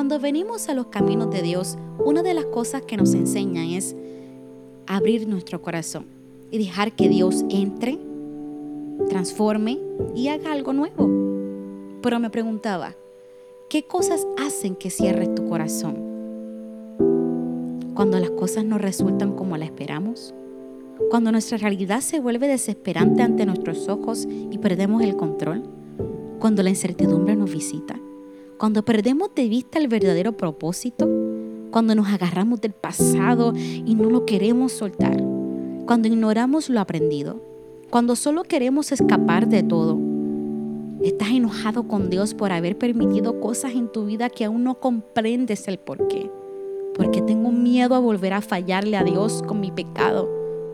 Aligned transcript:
Cuando 0.00 0.18
venimos 0.18 0.70
a 0.70 0.74
los 0.74 0.86
caminos 0.86 1.30
de 1.30 1.42
Dios, 1.42 1.76
una 2.02 2.22
de 2.22 2.32
las 2.32 2.46
cosas 2.46 2.80
que 2.80 2.96
nos 2.96 3.12
enseña 3.12 3.76
es 3.76 3.94
abrir 4.86 5.28
nuestro 5.28 5.60
corazón 5.60 6.06
y 6.50 6.56
dejar 6.56 6.92
que 6.92 7.10
Dios 7.10 7.44
entre, 7.50 7.98
transforme 9.10 9.78
y 10.14 10.28
haga 10.28 10.52
algo 10.52 10.72
nuevo. 10.72 11.06
Pero 12.00 12.18
me 12.18 12.30
preguntaba, 12.30 12.94
¿qué 13.68 13.82
cosas 13.82 14.26
hacen 14.38 14.74
que 14.74 14.88
cierres 14.88 15.34
tu 15.34 15.46
corazón? 15.50 15.96
Cuando 17.94 18.18
las 18.18 18.30
cosas 18.30 18.64
no 18.64 18.78
resultan 18.78 19.36
como 19.36 19.58
la 19.58 19.66
esperamos, 19.66 20.32
cuando 21.10 21.30
nuestra 21.30 21.58
realidad 21.58 22.00
se 22.00 22.20
vuelve 22.20 22.48
desesperante 22.48 23.20
ante 23.20 23.44
nuestros 23.44 23.86
ojos 23.90 24.26
y 24.26 24.56
perdemos 24.56 25.02
el 25.02 25.14
control, 25.16 25.62
cuando 26.38 26.62
la 26.62 26.70
incertidumbre 26.70 27.36
nos 27.36 27.52
visita, 27.52 27.99
cuando 28.60 28.84
perdemos 28.84 29.30
de 29.34 29.48
vista 29.48 29.78
el 29.78 29.88
verdadero 29.88 30.36
propósito, 30.36 31.08
cuando 31.70 31.94
nos 31.94 32.08
agarramos 32.08 32.60
del 32.60 32.72
pasado 32.72 33.54
y 33.56 33.94
no 33.94 34.10
lo 34.10 34.26
queremos 34.26 34.72
soltar, 34.72 35.16
cuando 35.86 36.08
ignoramos 36.08 36.68
lo 36.68 36.78
aprendido, 36.78 37.40
cuando 37.88 38.16
solo 38.16 38.42
queremos 38.42 38.92
escapar 38.92 39.48
de 39.48 39.62
todo. 39.62 39.98
Estás 41.02 41.30
enojado 41.30 41.88
con 41.88 42.10
Dios 42.10 42.34
por 42.34 42.52
haber 42.52 42.76
permitido 42.76 43.40
cosas 43.40 43.72
en 43.72 43.90
tu 43.90 44.04
vida 44.04 44.28
que 44.28 44.44
aún 44.44 44.62
no 44.62 44.78
comprendes 44.78 45.66
el 45.66 45.78
por 45.78 46.06
qué. 46.08 46.30
Porque 46.94 47.22
tengo 47.22 47.52
miedo 47.52 47.94
a 47.94 47.98
volver 47.98 48.34
a 48.34 48.42
fallarle 48.42 48.98
a 48.98 49.04
Dios 49.04 49.42
con 49.42 49.60
mi 49.60 49.70
pecado 49.70 50.28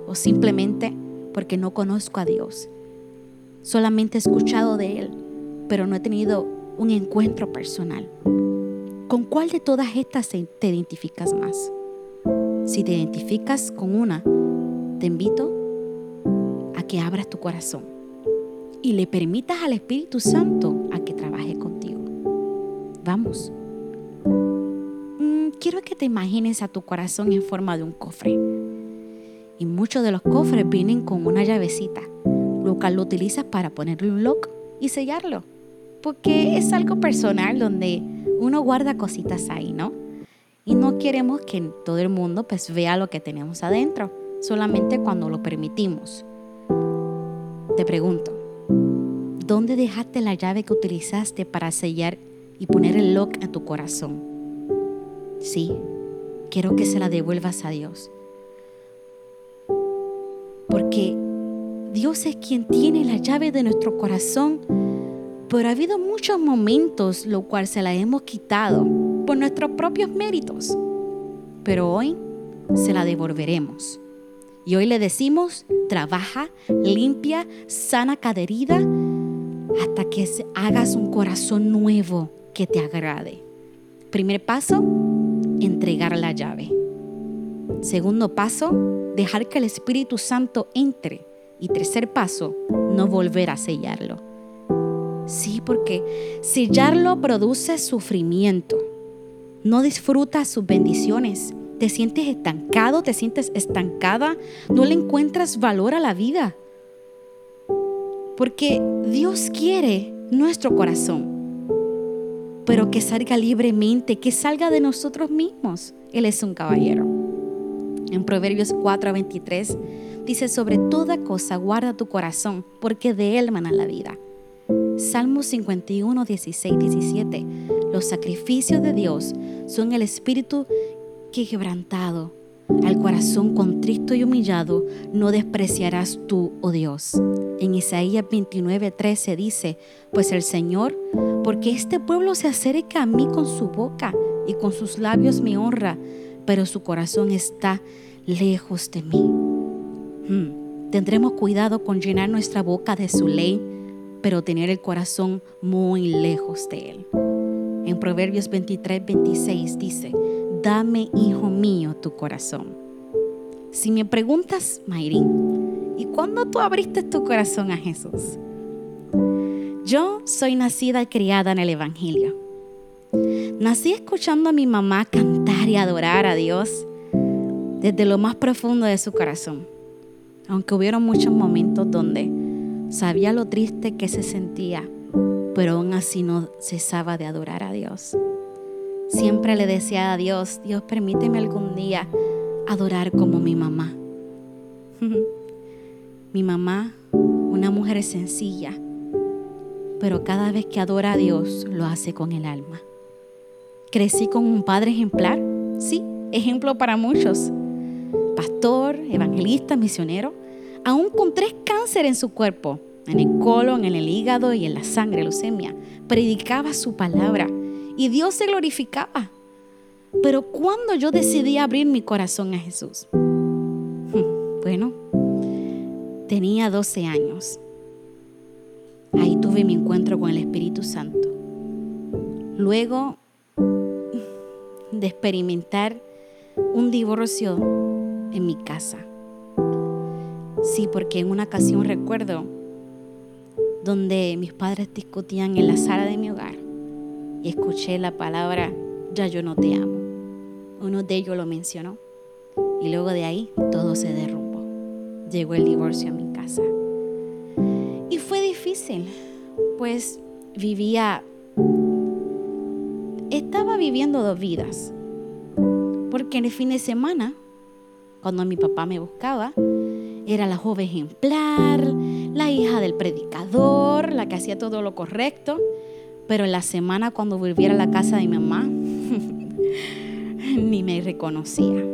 o 0.09 0.17
simplemente 0.17 0.93
porque 1.33 1.57
no 1.57 1.73
conozco 1.73 2.19
a 2.19 2.25
Dios. 2.25 2.69
Solamente 3.63 4.19
he 4.19 4.23
escuchado 4.23 4.77
de 4.77 4.99
Él, 4.99 5.11
pero 5.69 5.87
no 5.87 5.95
he 5.95 6.01
tenido 6.01 6.56
un 6.79 6.91
encuentro 6.91 7.53
personal. 7.53 8.09
¿Con 9.09 9.25
cuál 9.25 9.51
de 9.51 9.61
todas 9.61 9.97
estas 9.97 10.29
te 10.29 10.47
identificas 10.61 11.33
más? 11.33 11.73
Si 12.67 12.83
te 12.83 12.93
identificas 12.93 13.71
con 13.71 13.95
una, 13.95 14.23
te 14.99 15.07
invito 15.07 15.53
a 16.75 16.83
que 16.83 17.01
abras 17.01 17.31
tu 17.31 17.39
corazón 17.39 17.85
y 18.83 18.93
le 18.93 19.07
permitas 19.07 19.63
al 19.63 19.73
Espíritu 19.73 20.21
Santo 20.21 20.89
a 20.93 20.99
que 21.01 21.15
trabaje 21.15 21.57
contigo. 21.57 22.05
Vamos. 23.05 23.53
Mm, 24.25 25.51
quiero 25.61 25.81
que 25.83 25.95
te 25.95 26.05
imagines 26.05 26.63
a 26.63 26.69
tu 26.69 26.83
corazón 26.83 27.33
en 27.33 27.43
forma 27.43 27.77
de 27.77 27.85
un 27.85 27.93
cofre. 27.93 28.39
Y 29.59 29.65
muchos 29.65 30.03
de 30.03 30.13
los 30.13 30.23
cofres 30.23 30.69
vienen 30.69 31.05
con 31.05 31.27
una 31.27 31.45
llavecita, 31.45 32.03
lo 32.25 32.77
cual 32.79 32.95
lo 32.95 33.03
utilizas 33.03 33.45
para 33.45 33.71
ponerle 33.71 34.11
un 34.11 34.23
lock 34.23 34.49
y 34.81 34.91
sellarlo. 34.91 35.56
Porque 36.03 36.57
es 36.57 36.73
algo 36.73 37.01
personal 37.01 37.59
donde 37.59 38.03
uno 38.39 38.61
guarda 38.61 38.97
cositas 38.97 39.49
ahí, 39.51 39.73
¿no? 39.73 39.93
Y 40.65 40.75
no 40.75 40.99
queremos 40.99 41.41
que 41.43 41.61
todo 41.85 41.99
el 41.99 42.09
mundo 42.09 42.47
pues 42.47 42.73
vea 42.73 42.97
lo 42.97 43.09
que 43.09 43.21
tenemos 43.21 43.63
adentro, 43.63 44.13
solamente 44.41 44.99
cuando 44.99 45.29
lo 45.29 45.43
permitimos. 45.43 46.25
Te 47.77 47.85
pregunto, 47.85 48.33
¿dónde 49.47 49.77
dejaste 49.77 50.21
la 50.21 50.35
llave 50.35 50.65
que 50.65 50.73
utilizaste 50.73 51.47
para 51.47 51.71
sellar 51.71 52.19
y 52.59 52.67
poner 52.67 52.97
el 52.97 53.15
lock 53.15 53.43
en 53.43 53.53
tu 53.53 53.65
corazón? 53.65 54.23
Sí, 55.39 55.73
quiero 56.51 56.75
que 56.75 56.87
se 56.87 56.99
la 56.99 57.09
devuelvas 57.09 57.65
a 57.65 57.71
Dios 57.71 58.11
porque 60.77 61.17
Dios 61.95 62.27
es 62.27 62.37
quien 62.37 62.69
tiene 62.69 63.03
la 63.03 63.17
llave 63.17 63.51
de 63.51 63.63
nuestro 63.63 63.97
corazón, 63.97 64.61
pero 65.49 65.69
ha 65.69 65.73
habido 65.73 65.99
muchos 65.99 66.39
momentos 66.39 67.27
lo 67.27 67.43
cual 67.43 67.67
se 67.67 67.83
la 67.83 67.95
hemos 67.95 68.23
quitado 68.23 68.87
por 69.27 69.37
nuestros 69.37 69.73
propios 69.73 70.11
méritos. 70.11 70.77
Pero 71.63 71.93
hoy 71.93 72.17
se 72.75 72.93
la 72.93 73.05
devolveremos. 73.05 74.01
Y 74.65 74.75
hoy 74.75 74.87
le 74.87 74.99
decimos, 74.99 75.65
trabaja, 75.89 76.51
limpia, 76.69 77.47
sana 77.69 78.17
cada 78.17 78.41
herida, 78.41 78.81
hasta 79.81 80.05
que 80.11 80.29
hagas 80.55 80.97
un 80.97 81.13
corazón 81.13 81.71
nuevo 81.71 82.31
que 82.53 82.67
te 82.67 82.81
agrade. 82.81 83.45
Primer 84.11 84.45
paso, 84.45 84.83
entregar 85.61 86.17
la 86.17 86.33
llave. 86.33 86.73
Segundo 87.83 88.35
paso, 88.35 88.73
dejar 89.15 89.49
que 89.49 89.59
el 89.59 89.65
Espíritu 89.65 90.19
Santo 90.19 90.69
entre. 90.75 91.27
Y 91.59 91.69
tercer 91.69 92.13
paso, 92.13 92.55
no 92.69 93.07
volver 93.07 93.51
a 93.51 93.57
sellarlo. 93.57 94.26
Sí, 95.27 95.61
porque 95.65 96.39
sellarlo 96.41 97.21
produce 97.21 97.79
sufrimiento. 97.79 98.79
No 99.65 99.83
disfrutas 99.83 100.47
sus 100.47 100.65
bendiciones. 100.65 101.53
Te 101.81 101.89
sientes 101.89 102.29
estancado, 102.29 103.03
te 103.03 103.13
sientes 103.13 103.51
estancada. 103.55 104.37
No 104.73 104.85
le 104.85 104.95
encuentras 104.95 105.59
valor 105.59 105.95
a 105.95 106.01
la 106.01 106.15
vida. 106.15 106.57
Porque 108.37 108.81
Dios 109.07 109.51
quiere 109.53 110.13
nuestro 110.31 110.75
corazón. 110.77 111.35
Pero 112.65 112.91
que 112.91 113.01
salga 113.01 113.37
libremente, 113.37 114.17
que 114.17 114.31
salga 114.31 114.71
de 114.71 114.81
nosotros 114.81 115.31
mismos. 115.31 115.93
Él 116.13 116.25
es 116.25 116.43
un 116.45 116.55
caballero. 116.55 117.05
En 118.13 118.25
Proverbios 118.25 118.73
4 118.73 119.11
a 119.11 119.13
23 119.13 119.77
dice, 120.25 120.49
sobre 120.49 120.79
toda 120.79 121.19
cosa 121.19 121.57
guarda 121.57 121.97
tu 121.97 122.07
corazón, 122.07 122.65
porque 122.81 123.15
de 123.15 123.39
él 123.39 123.51
mana 123.51 123.73
la 123.73 123.87
vida. 123.87 124.17
Salmo 124.97 125.43
51, 125.43 126.25
16, 126.25 126.79
17. 126.79 127.47
Los 127.93 128.07
sacrificios 128.07 128.81
de 128.83 128.95
Dios 128.95 129.35
son 129.67 129.93
el 129.93 130.01
espíritu 130.01 130.67
que 131.33 131.47
quebrantado. 131.47 132.35
Al 132.83 132.99
corazón 132.99 133.55
contristo 133.55 134.15
y 134.15 134.25
humillado 134.25 134.87
no 135.13 135.33
despreciarás 135.33 136.19
tú, 136.27 136.53
oh 136.63 136.71
Dios. 136.71 137.13
En 137.61 137.75
Isaías 137.75 138.25
29, 138.31 138.91
13 138.91 139.37
dice, 139.37 139.79
pues 140.13 140.33
el 140.33 140.43
Señor, 140.43 140.99
porque 141.45 141.73
este 141.73 142.01
pueblo 142.01 142.35
se 142.35 142.49
acerca 142.49 143.03
a 143.03 143.07
mí 143.07 143.27
con 143.27 143.47
su 143.47 143.69
boca 143.69 144.15
y 144.47 144.55
con 144.55 144.73
sus 144.73 144.99
labios 144.99 145.43
me 145.43 145.59
honra, 145.59 145.99
pero 146.47 146.65
su 146.65 146.83
corazón 146.83 147.33
está 147.33 147.83
lejos 148.25 148.91
de 148.91 149.03
mí. 149.03 149.21
Hmm, 150.29 150.91
tendremos 150.91 151.33
cuidado 151.33 151.85
con 151.85 152.01
llenar 152.01 152.31
nuestra 152.31 152.63
boca 152.63 152.97
de 152.97 153.09
su 153.11 153.29
ley, 153.29 153.61
pero 154.27 154.43
tener 154.43 154.71
el 154.71 154.81
corazón 154.81 155.41
muy 155.63 156.09
lejos 156.09 156.69
de 156.69 156.91
él. 156.91 157.07
En 157.87 157.97
Proverbios 158.01 158.49
23, 158.49 159.07
26 159.07 159.79
dice, 159.79 160.11
dame, 160.65 161.11
hijo 161.15 161.49
mío, 161.49 161.95
tu 161.95 162.17
corazón. 162.17 162.77
Si 163.71 163.93
me 163.93 164.05
preguntas, 164.05 164.83
Mayrín, 164.89 165.95
¿y 165.97 166.07
cuándo 166.07 166.45
tú 166.45 166.59
abriste 166.59 167.05
tu 167.05 167.23
corazón 167.23 167.71
a 167.71 167.77
Jesús? 167.77 168.37
Yo 169.85 170.23
soy 170.25 170.57
nacida 170.57 171.03
y 171.03 171.07
criada 171.07 171.53
en 171.53 171.61
el 171.61 171.71
Evangelio. 171.71 172.37
Nací 173.61 173.93
escuchando 173.93 174.51
a 174.51 174.53
mi 174.53 174.67
mamá 174.67 175.05
cantar 175.05 175.69
y 175.69 175.77
adorar 175.77 176.27
a 176.27 176.35
Dios 176.35 176.85
desde 177.81 178.05
lo 178.05 178.19
más 178.19 178.35
profundo 178.35 178.87
de 178.87 178.99
su 178.99 179.13
corazón. 179.13 179.69
Aunque 180.49 180.75
hubieron 180.75 181.05
muchos 181.05 181.33
momentos 181.33 181.89
donde 181.89 182.36
sabía 182.89 183.33
lo 183.33 183.47
triste 183.47 183.97
que 183.97 184.09
se 184.09 184.23
sentía, 184.23 184.89
pero 185.55 185.73
aún 185.73 185.95
así 185.95 186.23
no 186.23 186.51
cesaba 186.61 187.19
de 187.19 187.27
adorar 187.27 187.63
a 187.63 187.73
Dios. 187.73 188.17
Siempre 189.09 189.57
le 189.57 189.67
decía 189.67 190.13
a 190.13 190.17
Dios, 190.17 190.61
Dios 190.65 190.83
permíteme 190.83 191.39
algún 191.39 191.75
día 191.75 192.09
adorar 192.67 193.13
como 193.13 193.39
mi 193.39 193.55
mamá. 193.55 193.95
mi 196.33 196.43
mamá, 196.43 196.95
una 197.13 197.71
mujer 197.71 198.03
sencilla, 198.03 198.79
pero 200.01 200.25
cada 200.25 200.53
vez 200.53 200.67
que 200.67 200.81
adora 200.81 201.13
a 201.13 201.17
Dios 201.17 201.65
lo 201.71 201.85
hace 201.85 202.13
con 202.13 202.33
el 202.33 202.45
alma. 202.45 202.81
Crecí 203.91 204.27
con 204.27 204.45
un 204.45 204.63
padre 204.63 204.91
ejemplar, 204.91 205.41
sí, 205.79 206.03
ejemplo 206.33 206.77
para 206.77 206.97
muchos. 206.97 207.53
Pastor, 208.37 208.97
evangelista, 209.11 209.77
misionero, 209.77 210.35
aún 210.87 211.11
con 211.11 211.35
tres 211.35 211.53
cánceres 211.65 212.11
en 212.11 212.15
su 212.15 212.29
cuerpo, 212.29 212.79
en 213.09 213.19
el 213.19 213.41
colon, 213.41 213.85
en 213.85 213.97
el 213.97 214.09
hígado 214.09 214.55
y 214.55 214.67
en 214.67 214.75
la 214.75 214.85
sangre, 214.85 215.25
leucemia, 215.25 215.75
predicaba 216.07 216.73
su 216.75 216.95
palabra 216.95 217.49
y 217.97 218.09
Dios 218.09 218.37
se 218.37 218.47
glorificaba. 218.47 219.33
Pero 220.23 220.43
cuando 220.43 220.95
yo 220.95 221.11
decidí 221.11 221.59
abrir 221.59 221.89
mi 221.89 222.03
corazón 222.03 222.55
a 222.55 222.59
Jesús, 222.59 223.09
bueno, 224.63 224.93
tenía 226.29 226.71
12 226.71 227.07
años. 227.07 227.59
Ahí 229.15 229.37
tuve 229.41 229.65
mi 229.65 229.75
encuentro 229.75 230.21
con 230.21 230.31
el 230.31 230.39
Espíritu 230.39 230.85
Santo. 230.85 231.29
Luego 232.57 233.17
de 234.93 235.07
experimentar 235.09 236.01
un 236.75 236.93
divorcio 236.93 237.57
en 237.57 238.47
mi 238.47 238.55
casa. 238.55 239.05
Sí, 240.67 240.89
porque 240.93 241.21
en 241.21 241.31
una 241.31 241.45
ocasión 241.45 241.85
recuerdo 241.85 242.45
donde 243.85 244.37
mis 244.37 244.53
padres 244.53 244.89
discutían 244.93 245.57
en 245.57 245.69
la 245.69 245.77
sala 245.77 246.07
de 246.07 246.17
mi 246.17 246.29
hogar 246.29 246.57
y 247.45 247.51
escuché 247.51 247.99
la 247.99 248.11
palabra 248.11 248.73
ya 249.15 249.29
yo 249.29 249.45
no 249.45 249.55
te 249.55 249.75
amo. 249.75 249.97
Uno 250.83 251.05
de 251.05 251.15
ellos 251.15 251.37
lo 251.37 251.47
mencionó. 251.47 251.99
Y 252.83 252.91
luego 252.91 253.11
de 253.11 253.25
ahí 253.25 253.51
todo 253.71 253.95
se 253.95 254.13
derrumbó. 254.13 254.61
Llegó 255.31 255.55
el 255.55 255.65
divorcio 255.65 256.09
a 256.09 256.13
mi 256.13 256.33
casa. 256.33 256.63
Y 258.11 258.19
fue 258.19 258.41
difícil, 258.41 259.07
pues 259.79 260.19
vivía, 260.57 261.23
estaba 263.31 263.77
viviendo 263.77 264.25
dos 264.25 264.39
vidas. 264.39 264.93
Porque 266.11 266.39
en 266.39 266.45
el 266.45 266.51
fin 266.51 266.71
de 266.71 266.81
semana, 266.81 267.35
cuando 268.21 268.45
mi 268.45 268.57
papá 268.57 268.85
me 268.85 268.99
buscaba, 268.99 269.53
era 270.27 270.47
la 270.47 270.57
joven 270.57 270.87
ejemplar, 270.87 271.81
la 271.81 272.51
hija 272.51 272.81
del 272.81 272.95
predicador, 272.95 274.13
la 274.13 274.27
que 274.29 274.35
hacía 274.37 274.59
todo 274.59 274.83
lo 274.83 274.95
correcto. 274.95 275.59
Pero 276.27 276.45
en 276.45 276.53
la 276.53 276.63
semana 276.63 277.13
cuando 277.13 277.39
volviera 277.39 277.75
a 277.75 277.77
la 277.77 277.91
casa 277.91 278.17
de 278.17 278.27
mi 278.27 278.39
mamá, 278.39 278.65
ni 280.57 280.83
me 280.83 281.01
reconocía. 281.01 281.85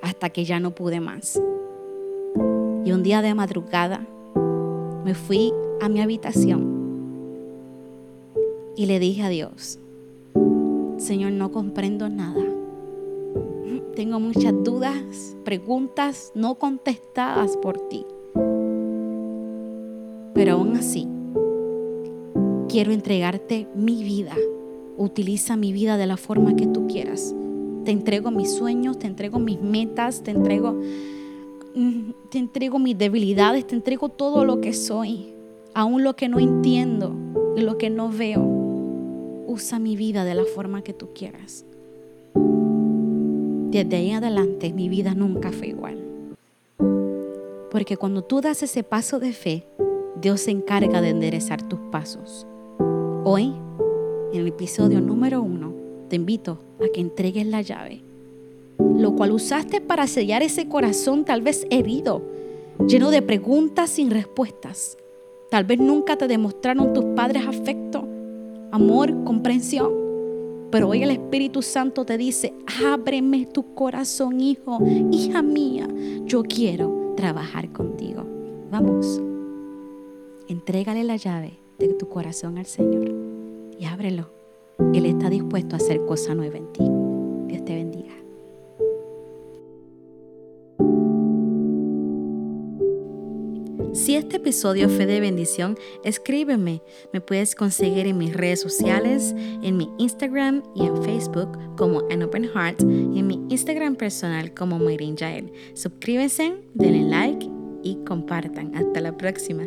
Hasta 0.00 0.30
que 0.30 0.44
ya 0.44 0.60
no 0.60 0.70
pude 0.74 1.00
más. 1.00 1.40
Y 2.84 2.92
un 2.92 3.02
día 3.02 3.22
de 3.22 3.34
madrugada 3.34 4.06
me 5.04 5.14
fui 5.14 5.52
a 5.80 5.88
mi 5.88 6.00
habitación 6.00 6.74
y 8.76 8.86
le 8.86 8.98
dije 8.98 9.22
a 9.22 9.28
Dios, 9.28 9.78
Señor, 10.96 11.32
no 11.32 11.52
comprendo 11.52 12.08
nada. 12.08 12.42
Tengo 13.94 14.18
muchas 14.18 14.52
dudas, 14.64 15.36
preguntas 15.44 16.32
no 16.34 16.56
contestadas 16.56 17.56
por 17.56 17.78
ti. 17.88 18.04
Pero 20.34 20.54
aún 20.54 20.76
así, 20.76 21.06
quiero 22.68 22.90
entregarte 22.90 23.68
mi 23.76 24.02
vida. 24.02 24.34
Utiliza 24.96 25.56
mi 25.56 25.72
vida 25.72 25.96
de 25.96 26.06
la 26.06 26.16
forma 26.16 26.56
que 26.56 26.66
tú 26.66 26.88
quieras. 26.88 27.36
Te 27.84 27.92
entrego 27.92 28.32
mis 28.32 28.52
sueños, 28.52 28.98
te 28.98 29.06
entrego 29.06 29.38
mis 29.38 29.60
metas, 29.60 30.24
te 30.24 30.32
entrego, 30.32 30.72
mm, 31.76 32.10
te 32.30 32.38
entrego 32.38 32.80
mis 32.80 32.98
debilidades, 32.98 33.64
te 33.64 33.76
entrego 33.76 34.08
todo 34.08 34.44
lo 34.44 34.60
que 34.60 34.72
soy, 34.72 35.34
aún 35.72 36.02
lo 36.02 36.16
que 36.16 36.28
no 36.28 36.40
entiendo, 36.40 37.14
lo 37.56 37.78
que 37.78 37.90
no 37.90 38.10
veo. 38.10 38.42
Usa 39.46 39.78
mi 39.78 39.94
vida 39.94 40.24
de 40.24 40.34
la 40.34 40.44
forma 40.44 40.82
que 40.82 40.94
tú 40.94 41.10
quieras. 41.14 41.64
Desde 43.74 43.96
ahí 43.96 44.12
adelante 44.12 44.72
mi 44.72 44.88
vida 44.88 45.16
nunca 45.16 45.50
fue 45.50 45.66
igual. 45.66 45.98
Porque 47.72 47.96
cuando 47.96 48.22
tú 48.22 48.40
das 48.40 48.62
ese 48.62 48.84
paso 48.84 49.18
de 49.18 49.32
fe, 49.32 49.66
Dios 50.20 50.42
se 50.42 50.52
encarga 50.52 51.00
de 51.00 51.08
enderezar 51.08 51.60
tus 51.60 51.80
pasos. 51.90 52.46
Hoy, 53.24 53.52
en 54.32 54.40
el 54.40 54.46
episodio 54.46 55.00
número 55.00 55.42
uno, 55.42 55.74
te 56.08 56.14
invito 56.14 56.60
a 56.78 56.84
que 56.94 57.00
entregues 57.00 57.46
la 57.48 57.62
llave, 57.62 58.02
lo 58.78 59.16
cual 59.16 59.32
usaste 59.32 59.80
para 59.80 60.06
sellar 60.06 60.44
ese 60.44 60.68
corazón 60.68 61.24
tal 61.24 61.42
vez 61.42 61.66
herido, 61.68 62.22
lleno 62.86 63.10
de 63.10 63.22
preguntas 63.22 63.90
sin 63.90 64.12
respuestas. 64.12 64.96
Tal 65.50 65.64
vez 65.64 65.80
nunca 65.80 66.16
te 66.16 66.28
demostraron 66.28 66.92
tus 66.92 67.06
padres 67.16 67.42
afecto, 67.44 68.06
amor, 68.70 69.24
comprensión. 69.24 70.03
Pero 70.74 70.88
hoy 70.88 71.04
el 71.04 71.10
Espíritu 71.12 71.62
Santo 71.62 72.04
te 72.04 72.18
dice, 72.18 72.52
ábreme 72.84 73.46
tu 73.46 73.74
corazón, 73.74 74.40
hijo, 74.40 74.80
hija 75.12 75.40
mía, 75.40 75.86
yo 76.24 76.42
quiero 76.42 77.14
trabajar 77.16 77.72
contigo. 77.72 78.24
Vamos, 78.72 79.22
entrégale 80.48 81.04
la 81.04 81.14
llave 81.14 81.60
de 81.78 81.94
tu 81.94 82.08
corazón 82.08 82.58
al 82.58 82.66
Señor 82.66 83.08
y 83.78 83.84
ábrelo. 83.84 84.32
Él 84.92 85.06
está 85.06 85.30
dispuesto 85.30 85.76
a 85.76 85.78
hacer 85.78 86.04
cosa 86.06 86.34
nueva 86.34 86.58
en 86.58 86.72
ti. 86.72 86.82
Dios 87.46 87.64
te 87.64 87.76
bendiga. 87.76 88.23
Si 94.14 94.18
este 94.18 94.36
episodio 94.36 94.88
fue 94.88 95.06
de 95.06 95.18
bendición, 95.18 95.76
escríbeme. 96.04 96.82
Me 97.12 97.20
puedes 97.20 97.56
conseguir 97.56 98.06
en 98.06 98.16
mis 98.16 98.32
redes 98.32 98.60
sociales, 98.60 99.34
en 99.36 99.76
mi 99.76 99.90
Instagram 99.98 100.62
y 100.76 100.86
en 100.86 101.02
Facebook 101.02 101.58
como 101.76 102.08
An 102.12 102.22
Open 102.22 102.44
Heart 102.44 102.80
y 102.82 103.18
en 103.18 103.26
mi 103.26 103.44
Instagram 103.48 103.96
personal 103.96 104.54
como 104.54 104.78
Mayrin 104.78 105.16
Jael. 105.16 105.52
Suscríbanse, 105.74 106.54
denle 106.74 107.02
like 107.10 107.50
y 107.82 107.96
compartan. 108.04 108.72
Hasta 108.76 109.00
la 109.00 109.16
próxima. 109.16 109.64